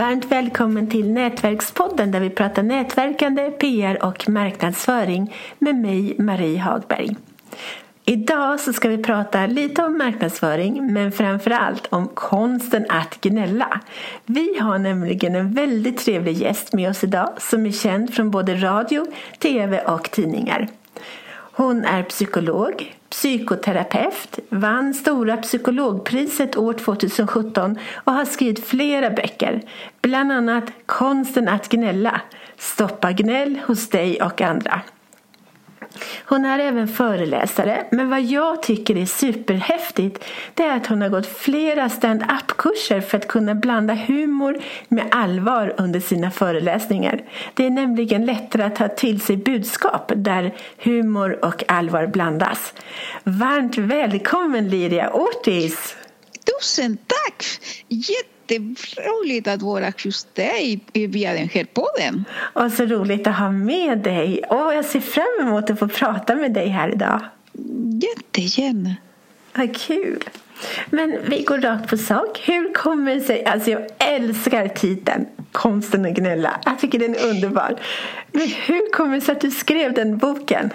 [0.00, 7.16] Varmt välkommen till Nätverkspodden där vi pratar nätverkande, PR och marknadsföring med mig, Marie Hagberg.
[8.04, 13.80] Idag så ska vi prata lite om marknadsföring men framför allt om konsten att gnälla.
[14.24, 18.54] Vi har nämligen en väldigt trevlig gäst med oss idag som är känd från både
[18.54, 19.06] radio,
[19.38, 20.68] tv och tidningar.
[21.32, 29.62] Hon är psykolog, psykoterapeut, vann Stora psykologpriset år 2017 och har skrivit flera böcker,
[30.00, 32.20] bland annat Konsten att gnälla,
[32.58, 34.82] Stoppa gnäll hos dig och andra.
[36.24, 41.08] Hon är även föreläsare, men vad jag tycker är superhäftigt det är att hon har
[41.08, 47.22] gått flera stand-up-kurser för att kunna blanda humor med allvar under sina föreläsningar.
[47.54, 52.74] Det är nämligen lättare att ta till sig budskap där humor och allvar blandas.
[53.24, 55.96] Varmt välkommen Liria Ortiz!
[56.44, 57.44] Tusen tack!
[57.88, 62.24] Jätte jätteroligt att vara just dig via den här podden.
[62.32, 64.42] Och så roligt att ha med dig.
[64.48, 67.20] Och jag ser fram emot att få prata med dig här idag.
[68.02, 68.94] Jättegärna.
[69.54, 70.24] Vad kul.
[70.90, 72.40] Men vi går rakt på sak.
[72.44, 76.60] Hur kommer det sig, alltså jag älskar titeln Konsten att gnälla.
[76.64, 77.76] Jag tycker den är underbar.
[78.32, 80.70] Men hur kommer det sig att du skrev den boken?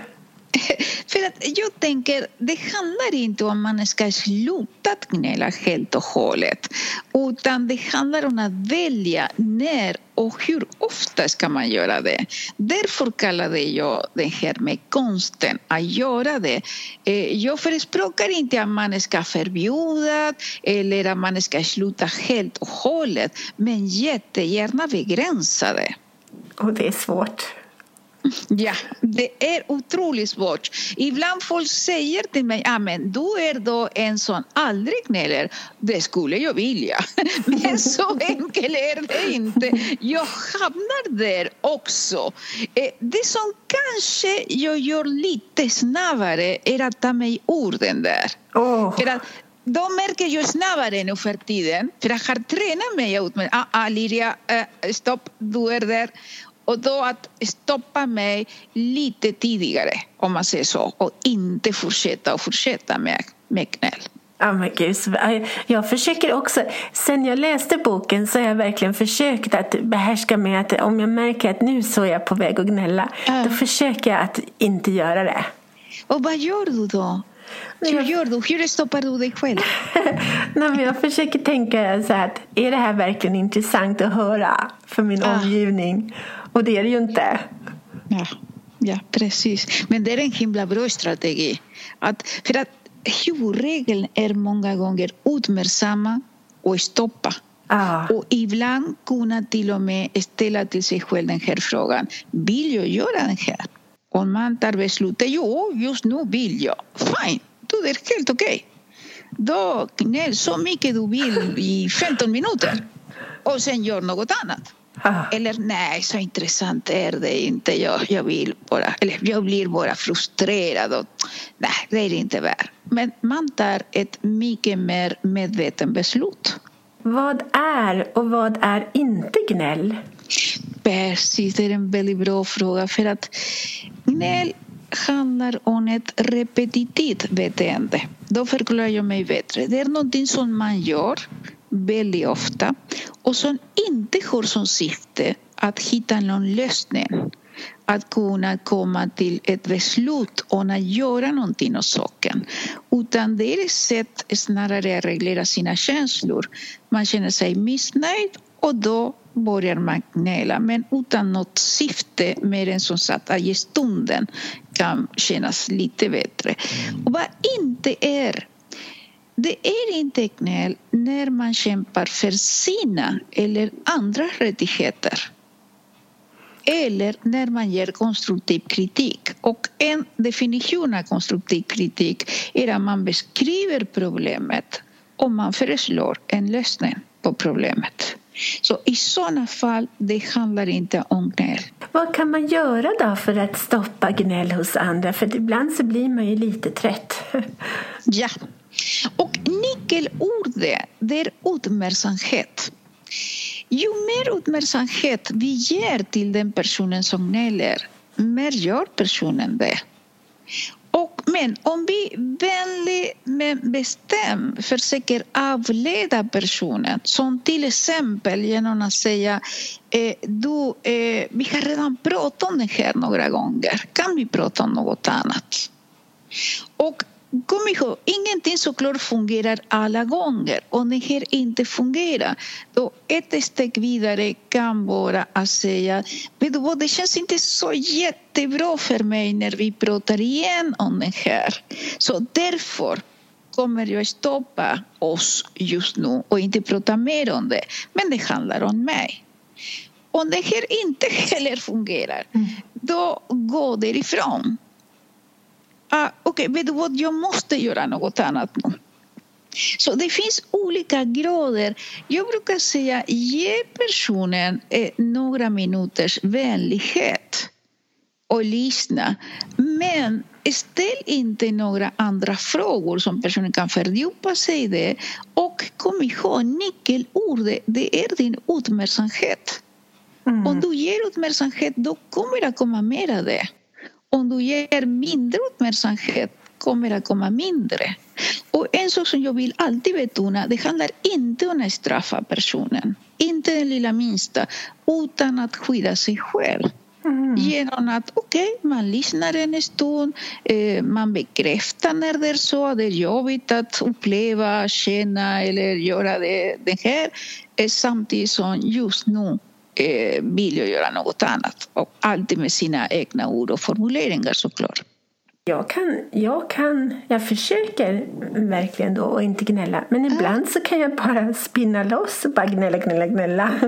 [1.08, 6.04] För att jag tänker, det handlar inte om att man ska sluta gnälla helt och
[6.04, 6.68] hållet.
[7.14, 12.26] Utan det handlar om att välja när och hur ofta ska man göra det.
[12.58, 16.62] Därför kallade jag det här med konsten att göra det.
[17.06, 20.34] Eh, jag förespråkar inte att man ska förbjuda
[20.64, 25.96] eller att man ska sluta helt och hållet men jättegärna begränsa det.
[26.56, 27.44] Och det är svårt.
[28.50, 30.70] Ja, det är otroligt svårt.
[30.98, 35.50] Ibland folk säger till mig, ja men du är då en som aldrig gnäller.
[35.80, 36.98] Det skulle jag vilja.
[37.46, 39.72] Men så enkelt är det inte.
[40.00, 42.32] Jag hamnar där också.
[42.74, 48.32] Eh, det som kanske jag gör lite snabbare är att ta mig orden där.
[48.54, 48.98] Oh.
[48.98, 49.22] För att
[49.66, 53.90] då märker jag snabbare nu för tiden, för jag har tränat mig ut ah, ah,
[53.90, 56.10] Liria, eh, stopp, du är där.
[56.66, 62.42] Och då att stoppa mig lite tidigare, om man säger så, och inte fortsätta och
[62.42, 64.02] fortsätta med, med gnäll.
[64.38, 64.96] Ja, men gud.
[65.68, 70.56] Jag försöker också, sen jag läste boken så har jag verkligen försökt att behärska mig
[70.56, 73.44] att om jag märker att nu så är jag på väg att gnälla, äh.
[73.44, 75.46] då försöker jag att inte göra det.
[76.08, 77.22] Och vad gör du då?
[77.80, 78.36] Hur gör du?
[78.36, 79.60] Hur stoppar du dig själv?
[80.56, 84.72] Nej, men jag försöker tänka så här att är det här verkligen intressant att höra
[84.86, 85.40] för min ah.
[85.40, 86.16] omgivning?
[86.52, 87.40] Och det är det ju inte.
[88.08, 88.26] Ja,
[88.80, 89.90] ja, precis.
[89.90, 91.62] Men det är en himla bra strategi.
[92.00, 92.70] Att, för att
[93.26, 96.22] huvudregeln är många gånger uppmärksamma
[96.62, 97.34] och stoppa.
[97.68, 98.08] Ah.
[98.08, 102.08] Och ibland kunna till och med ställa till sig själv den här frågan.
[102.32, 103.66] Vill jag göra den här?
[104.16, 106.76] Om man tar beslutet, jo, just nu vill jag.
[106.96, 108.56] Fine, då är det helt okej.
[108.56, 108.62] Okay.
[109.30, 112.84] Då gnäll så mycket du vill i 15 minuter
[113.44, 114.74] och sen gör något annat.
[115.02, 115.26] Ah.
[115.32, 117.82] Eller nej, så intressant är det inte.
[117.82, 120.94] Jag, jag, vill bara, eller jag blir bara frustrerad.
[120.94, 121.06] Och,
[121.58, 122.72] nej, det är det inte värt.
[122.84, 126.60] Men man tar ett mycket mer medvetet beslut.
[127.02, 129.96] Vad är och vad är inte gnäll?
[130.84, 132.88] Precis, det är en väldigt bra fråga.
[132.88, 133.36] För att
[134.06, 134.54] gnäll
[135.08, 138.02] handlar om ett repetitivt beteende.
[138.30, 139.68] Då förklarar jag mig bättre.
[139.68, 141.20] Det är någonting som man gör
[141.70, 142.76] väldigt ofta
[143.22, 143.58] och som
[143.90, 147.08] inte har som syfte att hitta någon lösning
[147.86, 152.46] att kunna komma till ett beslut om att göra någonting åt saken.
[152.92, 156.50] Utan det är ett sätt snarare att reglera sina känslor.
[156.90, 162.80] Man känner sig missnöjd och då börjar man gnälla men utan något syfte mer än
[162.80, 164.28] som sagt att i stunden
[164.74, 166.56] kan kännas lite bättre.
[167.06, 167.28] Och vad
[167.60, 168.48] inte är
[169.36, 175.32] det är inte gnäll när man kämpar för sina eller andra rättigheter
[176.66, 179.30] eller när man ger konstruktiv kritik.
[179.42, 184.82] Och en definition av konstruktiv kritik är att man beskriver problemet
[185.16, 186.96] och man föreslår en lösning
[187.26, 188.16] på problemet.
[188.62, 191.60] Så i sådana fall det handlar inte om gnäll.
[191.92, 195.14] Vad kan man göra då för att stoppa gnäll hos andra?
[195.14, 197.24] För ibland så blir man ju lite trött.
[198.06, 198.30] ja,
[199.16, 202.72] och nyckelordet det är uppmärksamhet.
[203.70, 209.80] Ju mer uppmärksamhet vi ger till den personen som gnäller, mer gör personen det.
[211.26, 219.42] Men om vi vänligt men bestämt försöker avleda personen som till exempel genom att säga
[219.90, 224.64] eh, du, eh, vi har redan pratat om det här några gånger, kan vi prata
[224.64, 225.72] om något annat?
[226.78, 227.04] Och
[227.46, 230.60] kom ihåg, ingenting såklart fungerar alla gånger.
[230.70, 232.36] Om det här inte fungerar,
[232.74, 236.04] då ett steg vidare kan vara att säga
[236.40, 241.00] vet du vad, det känns inte så jättebra för mig när vi pratar igen om
[241.00, 241.64] det här.
[241.98, 243.02] Så därför
[243.56, 247.62] kommer jag stoppa oss just nu och inte prata mer om det.
[247.94, 249.26] Men det handlar om mig.
[250.12, 252.24] Om det här inte heller fungerar,
[252.74, 254.65] då gå därifrån ah,
[256.36, 258.74] okej, okay, vet du vad, jag måste göra något annat nu.
[259.78, 261.76] Så det finns olika grader.
[262.08, 267.50] Jag brukar säga ge personen eh, några minuters vänlighet
[268.28, 269.16] och lyssna.
[269.58, 274.96] Men ställ inte några andra frågor som personen kan fördjupa sig i det.
[275.34, 279.64] Och kom ihåg, nyckelordet det är din uppmärksamhet.
[280.28, 280.48] Mm.
[280.48, 283.48] Om du ger uppmärksamhet då kommer det att komma mer av det
[284.16, 287.96] om du ger mindre uppmärksamhet kommer att komma mindre.
[288.52, 292.96] Och en sak som jag vill alltid betona, det handlar inte om att straffa personen,
[293.18, 294.46] inte den lilla minsta,
[294.88, 296.70] utan att skydda sig själv.
[297.06, 297.36] Mm.
[297.36, 300.14] Genom att okej, okay, man lyssnar en stund,
[300.44, 306.20] eh, man bekräftar när det är så, det är jobbigt att uppleva, känna eller göra
[306.20, 307.10] det, det här
[307.56, 309.40] eh, samtidigt som just nu
[309.76, 311.70] eh, vill jag göra något annat.
[311.74, 314.84] Och alltid med sina egna ord och formuleringar såklart.
[315.48, 318.06] Jag kan, jag kan, jag försöker
[318.50, 319.84] verkligen då att inte gnälla.
[319.90, 323.60] Men ibland så kan jag bara spinna loss och bara gnälla, gnälla, gnälla.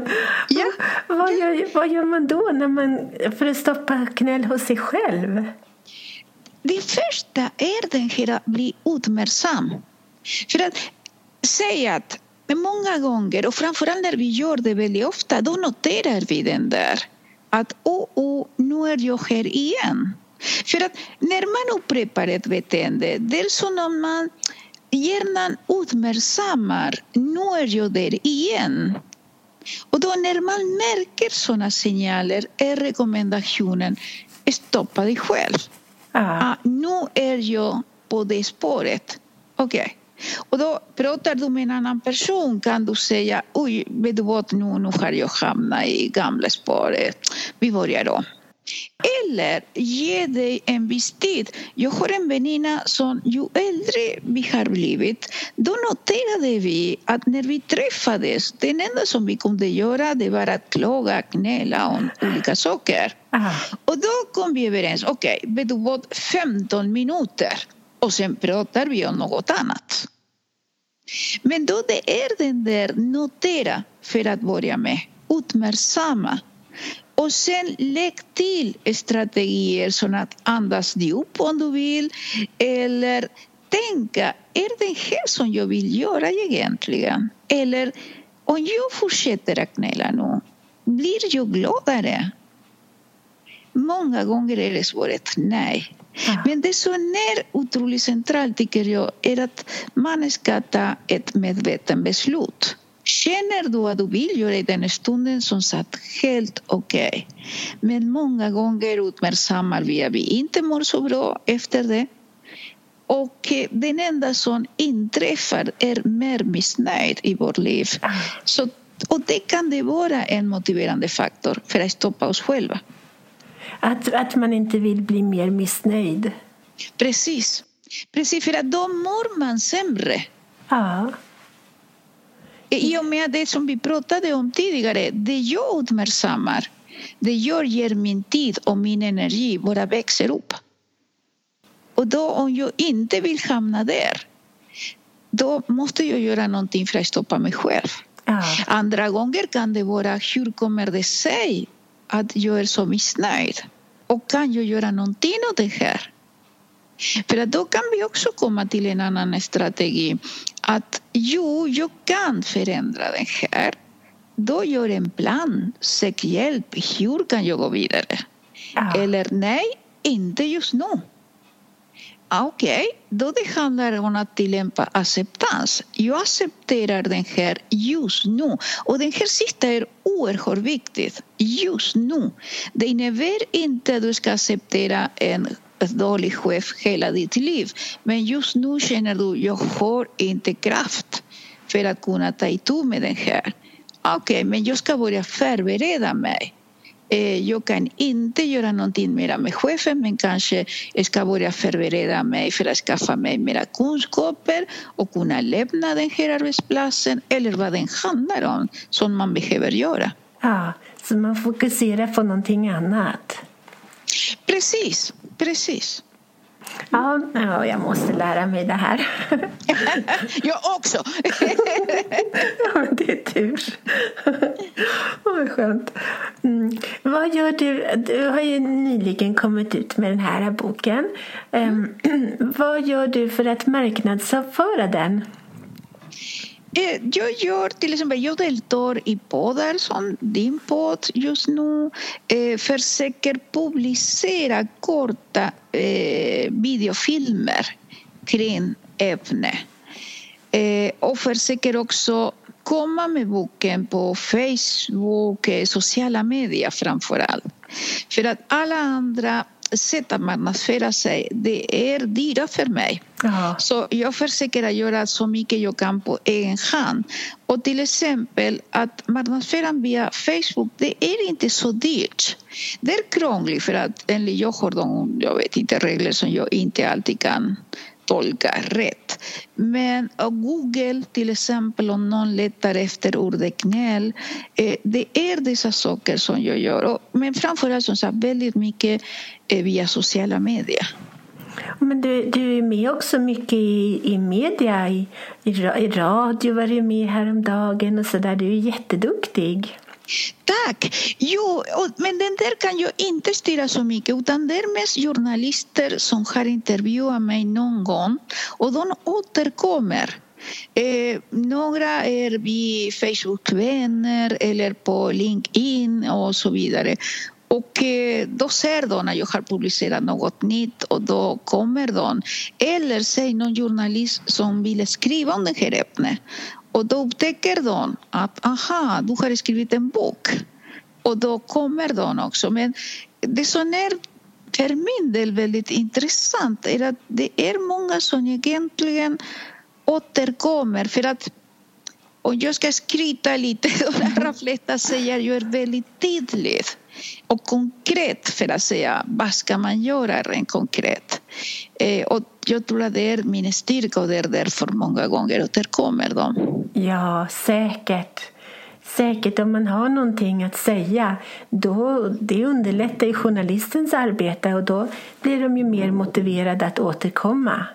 [0.49, 0.65] Ja.
[1.07, 5.45] vad, gör, vad gör man då när man, för att stoppa gnäll hos sig själv?
[6.61, 9.73] Det första är den här att bli uppmärksam.
[10.51, 10.91] För att
[11.47, 16.21] säga att men många gånger, och framförallt när vi gör det väldigt ofta, då noterar
[16.27, 17.03] vi den där.
[17.49, 20.13] Att oh, oh, nu är jag här igen.
[20.65, 24.29] För att när man upprepar ett beteende, är som om man
[24.91, 28.99] hjärnan uppmärksammar, nu är jag där igen.
[29.89, 33.95] Och då när man märker sådana signaler är rekommendationen
[34.53, 35.57] stoppa dig själv.
[36.11, 36.51] Ah.
[36.51, 39.19] Ah, nu är jag på det spåret.
[39.55, 39.96] Okej, okay.
[40.49, 44.53] Och då pratar du med en annan person kan du säga oj, vet du vad,
[44.53, 47.17] nu, nu har jag hamnat i gamla spåret.
[47.59, 48.23] Vi börjar om.
[49.23, 51.49] Eller ge dig en viss tid.
[51.75, 55.25] Jag har en väninna som ju äldre vi har blivit,
[55.55, 60.47] då noterade vi att när vi träffades, det enda som vi kunde göra det var
[60.47, 63.13] att klaga, gnälla om olika saker.
[63.33, 63.51] Aha.
[63.85, 67.67] Och då kom vi överens, okej, okay, vet du vad, 15 minuter
[67.99, 70.07] och sen pratar vi om något annat.
[71.41, 76.39] Men då det är den där notera för att börja med, uppmärksamma
[77.15, 82.09] och sen lägg till strategier som att andas djupt om du vill
[82.57, 83.27] eller
[83.69, 87.29] tänka, är det här som jag vill göra egentligen?
[87.47, 87.91] Eller
[88.45, 90.41] om jag fortsätter att gnälla nu,
[90.85, 92.31] blir jag gladare?
[93.77, 95.95] Många gånger är det svaret nej.
[96.45, 101.97] Men det som är otroligt centralt tycker jag är att man ska ta ett medvetet
[101.97, 102.77] beslut.
[103.03, 107.07] Känner du att du vill göra i den stunden som satt helt okej.
[107.07, 107.23] Okay.
[107.79, 112.07] Men många gånger uppmärksammar vi att vi inte mår så bra efter det.
[113.07, 117.85] Och den enda som inträffar är mer missnöjd i vårt liv.
[118.43, 118.67] Så,
[119.07, 122.79] och det kan det vara en motiverande faktor för att stoppa oss själva.
[123.79, 126.31] Att, att man inte vill bli mer missnöjd.
[126.97, 127.63] Precis.
[128.11, 130.23] Precis, för att då mår man sämre.
[130.69, 131.11] Ja.
[132.69, 136.69] I och med det som vi pratade om tidigare, det jag uppmärksammar,
[137.19, 140.53] det jag ger min tid och min energi bara växer upp.
[141.95, 144.27] Och då om jag inte vill hamna där,
[145.31, 147.89] då måste jag göra någonting för att stoppa mig själv.
[148.25, 148.43] Ja.
[148.67, 151.67] Andra gånger kan det vara, hur kommer det sig
[152.07, 153.61] att jag är så missnöjd?
[154.07, 156.13] Och kan jag göra någonting åt det här?
[157.29, 160.17] För att då kan vi också komma till en annan strategi.
[160.61, 163.73] Att jo, jag kan förändra det här.
[164.35, 166.75] Då gör en plan, sök hjälp.
[166.99, 168.19] Hur kan jag gå vidare?
[168.75, 168.93] Ja.
[168.97, 169.63] Eller nej,
[170.03, 171.01] inte just nu.
[172.29, 175.83] Okej, okay, då det handlar om att tillämpa acceptans.
[175.91, 178.57] Jag accepterar den här just nu.
[178.85, 181.21] Och den här sista är oerhört viktigt.
[181.37, 182.31] Just nu.
[182.73, 185.47] Det innebär inte att du ska acceptera en
[185.79, 187.71] en dålig chef hela ditt liv.
[188.03, 191.23] Men just nu känner du, jag har inte kraft
[191.67, 193.53] för att kunna ta itu med den här.
[194.01, 196.53] Okej, okay, men jag ska börja förbereda mig.
[197.09, 200.65] Eh, jag kan inte göra någonting mer med chefen men kanske
[201.03, 206.29] ska börja förbereda mig för att skaffa mig mera kunskaper och kunna lämna den här
[206.29, 210.11] arbetsplatsen eller vad den handlar om som man behöver göra.
[210.41, 210.73] Ja,
[211.03, 213.39] så man fokuserar på någonting annat.
[214.45, 216.03] Precis, precis.
[216.89, 219.07] Ja, ja, jag måste lära mig det här.
[220.43, 220.97] jag också!
[222.73, 223.59] ja, det är tur.
[225.23, 225.91] Vad skönt.
[226.41, 226.77] Mm.
[227.03, 227.85] Vad gör du?
[227.95, 231.09] Du har ju nyligen kommit ut med den här boken.
[231.51, 231.95] Um,
[232.57, 235.25] vad gör du för att marknadsföra den?
[236.77, 241.91] Eh, jag gör till exempel, jag deltar i poddar som din podd just nu.
[242.27, 247.67] Eh, försöker publicera korta eh, videofilmer
[248.25, 249.57] kring ämnet.
[250.51, 252.31] Eh, och försöker också
[252.63, 257.53] komma med boken på Facebook, eh, sociala medier framför allt.
[258.09, 263.01] För att alla andra sätt att marknadsföra sig, det är dyra för mig.
[263.23, 263.55] Aha.
[263.59, 267.03] Så jag försöker göra så mycket jag kan på egen hand.
[267.45, 272.37] Och till exempel att marknadsföra via Facebook, det är inte så dyrt.
[272.81, 276.53] Det är krångligt för att enligt jag har de, jag vet inte, regler som jag
[276.53, 277.55] inte alltid kan
[278.07, 279.23] tolka rätt.
[279.55, 284.13] Men Google till exempel om någon letar efter ordet knäl,
[284.55, 286.99] eh, det är dessa saker som jag gör.
[287.11, 289.01] Men framförallt som sagt väldigt mycket
[289.47, 290.87] eh, via sociala medier.
[291.79, 295.07] Men du, du är med också mycket i, i media, i,
[295.43, 298.35] i, i radio var du med häromdagen och så där.
[298.35, 299.77] Du är jätteduktig.
[300.45, 301.15] Tack!
[301.19, 301.63] Jo,
[301.97, 306.25] men den där kan jag inte styra så mycket utan det är mest journalister som
[306.35, 308.17] har intervjuat mig någon gång
[308.57, 310.15] och de återkommer.
[310.73, 316.95] Eh, några är vi Facebook-vänner eller på LinkedIn och så vidare.
[317.47, 322.21] Och eh, då ser de när jag har publicerat något nytt och då kommer de.
[322.57, 326.19] Eller säg någon journalist som vill skriva om det här ämnet
[326.77, 330.27] och då upptäcker de att aha, du har skrivit en bok.
[331.01, 332.49] Och då kommer de också.
[332.49, 332.73] Men
[333.19, 333.91] det som är
[334.57, 339.17] för min del väldigt intressant är att det är många som egentligen
[339.85, 340.85] återkommer.
[340.85, 341.29] För att
[342.21, 346.61] och jag ska skryta lite, de allra flesta säger att jag är väldigt tydlig
[347.27, 351.21] och konkret för att säga vad ska man göra rent konkret.
[351.79, 355.43] Eh, och jag tror att det är min styrka och det är därför många gånger
[355.43, 356.56] återkommer de.
[356.77, 358.21] Ja, säkert.
[358.83, 361.17] Säkert om man har någonting att säga,
[361.49, 364.87] då, det underlättar ju journalistens arbete och då
[365.21, 367.65] blir de ju mer motiverade att återkomma.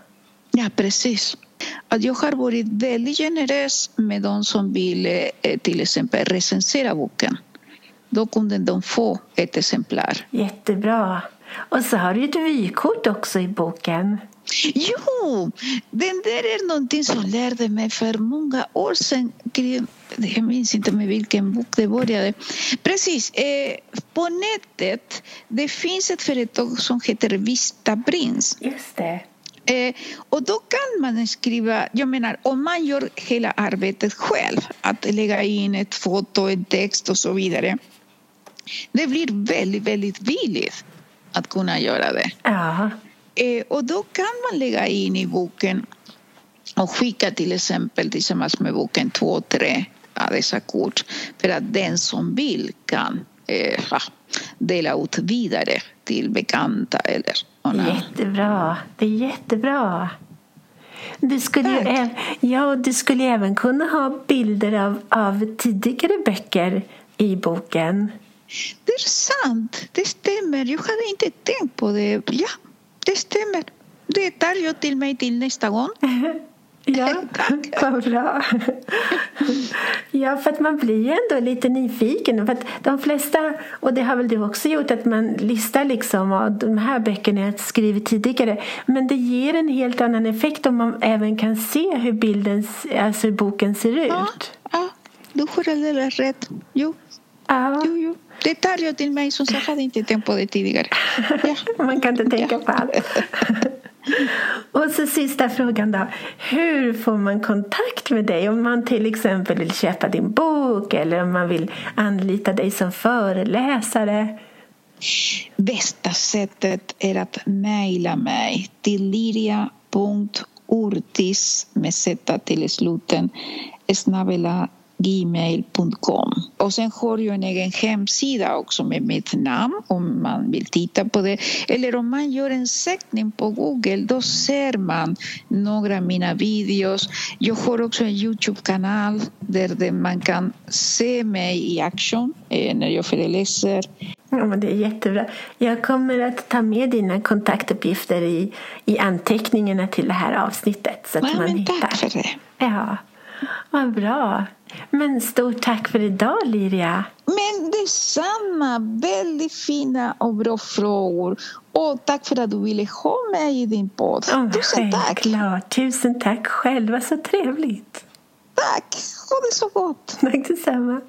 [0.51, 1.37] Ja, precis.
[1.89, 7.37] Att jag har varit väldigt generös med de som vill eh, till exempel recensera boken.
[8.09, 10.27] Då kunde de få ett exemplar.
[10.31, 11.23] Jättebra.
[11.55, 14.19] Och så har du ett vykort också i boken.
[14.75, 15.51] Jo,
[15.91, 19.33] den där är någonting som lärde mig för många år sedan.
[20.17, 22.33] Jag minns inte med vilken bok det började.
[22.83, 23.77] Precis, eh,
[24.15, 28.59] på nätet det finns ett företag som heter Vista Prins.
[28.61, 29.21] Just det.
[29.65, 29.95] Eh,
[30.29, 35.43] och då kan man skriva, jag menar om man gör hela arbetet själv, att lägga
[35.43, 37.79] in ett foto, en text och så vidare.
[38.93, 40.85] Det blir väldigt, väldigt billigt
[41.33, 42.31] att kunna göra det.
[42.43, 42.91] Ja.
[43.35, 45.87] Eh, och då kan man lägga in i boken
[46.77, 49.85] och skicka till exempel tillsammans med boken två, tre
[50.15, 51.05] av dessa kort
[51.39, 53.83] för att den som vill kan eh,
[54.59, 57.35] dela ut vidare till bekanta eller
[57.65, 60.11] Jättebra, det är jättebra.
[61.21, 62.09] Du skulle, ju,
[62.49, 66.83] ja, du skulle även kunna ha bilder av, av tidigare böcker
[67.17, 68.13] i boken.
[68.85, 70.65] Det är sant, det stämmer.
[70.65, 72.23] Jag hade inte tänkt på det.
[72.31, 72.49] Ja,
[73.07, 73.65] det stämmer.
[74.07, 75.89] Det tar jag till mig till nästa gång.
[76.85, 77.23] Ja,
[77.83, 78.43] vad bra.
[80.11, 82.47] Ja, för att man blir ju ändå lite nyfiken.
[82.47, 86.33] För att de flesta, och det har väl du också gjort, att man listar liksom
[86.33, 88.63] av de här böckerna jag skrivit tidigare.
[88.87, 92.69] Men det ger en helt annan effekt om man även kan se hur bilden,
[92.99, 94.09] alltså hur boken ser ut.
[94.09, 94.27] Ja,
[94.73, 94.89] ja
[95.33, 96.49] du har alldeles rätt.
[96.73, 96.95] Jo.
[97.53, 97.83] Ja.
[97.85, 98.15] jo, jo.
[98.45, 100.87] Det tar jag till mig som jag hade inte tänkt på det tidigare.
[101.43, 101.57] Ja.
[101.85, 102.91] Man kan inte tänka på allt.
[104.73, 106.07] Och så sista frågan då.
[106.39, 111.23] Hur får man kontakt med dig om man till exempel vill köpa din bok eller
[111.23, 114.39] om man vill anlita dig som föreläsare?
[115.57, 120.07] Bästa sättet är att mejla mig till liria.ortis
[121.73, 123.31] med z till sluten
[123.95, 124.69] snabela
[125.03, 126.33] gmail.com.
[126.57, 131.05] Och sen har jag en egen hemsida också med mitt namn om man vill titta
[131.05, 131.39] på det.
[131.69, 135.17] Eller om man gör en sökning på Google då ser man
[135.49, 137.09] några av mina videos.
[137.39, 143.07] Jag har också en Youtube-kanal där man kan se mig i action eh, när jag
[143.07, 143.85] föreläser.
[144.31, 145.27] Ja, men det är jättebra.
[145.59, 148.53] Jag kommer att ta med dina kontaktuppgifter i,
[148.85, 151.07] i anteckningarna till det här avsnittet.
[151.07, 151.81] Så att ja, man men hittar.
[151.81, 152.29] tack för det.
[152.59, 152.97] Ja,
[153.71, 154.45] vad bra.
[154.91, 157.05] Men stort tack för idag, Liria.
[157.27, 158.79] Men detsamma.
[159.03, 161.37] Väldigt fina och bra frågor.
[161.73, 164.25] Och tack för att du ville ha mig i din podd.
[164.35, 165.03] Oh, Tusen tack.
[165.05, 165.75] självklart.
[165.75, 166.93] Tusen tack själv.
[166.93, 168.05] Vad så trevligt.
[168.55, 168.95] Tack.
[169.31, 170.19] Ha det så gott.
[170.21, 171.01] Tack detsamma.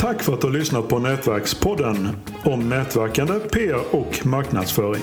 [0.00, 5.02] Tack för att du har lyssnat på Nätverkspodden om nätverkande, PR och marknadsföring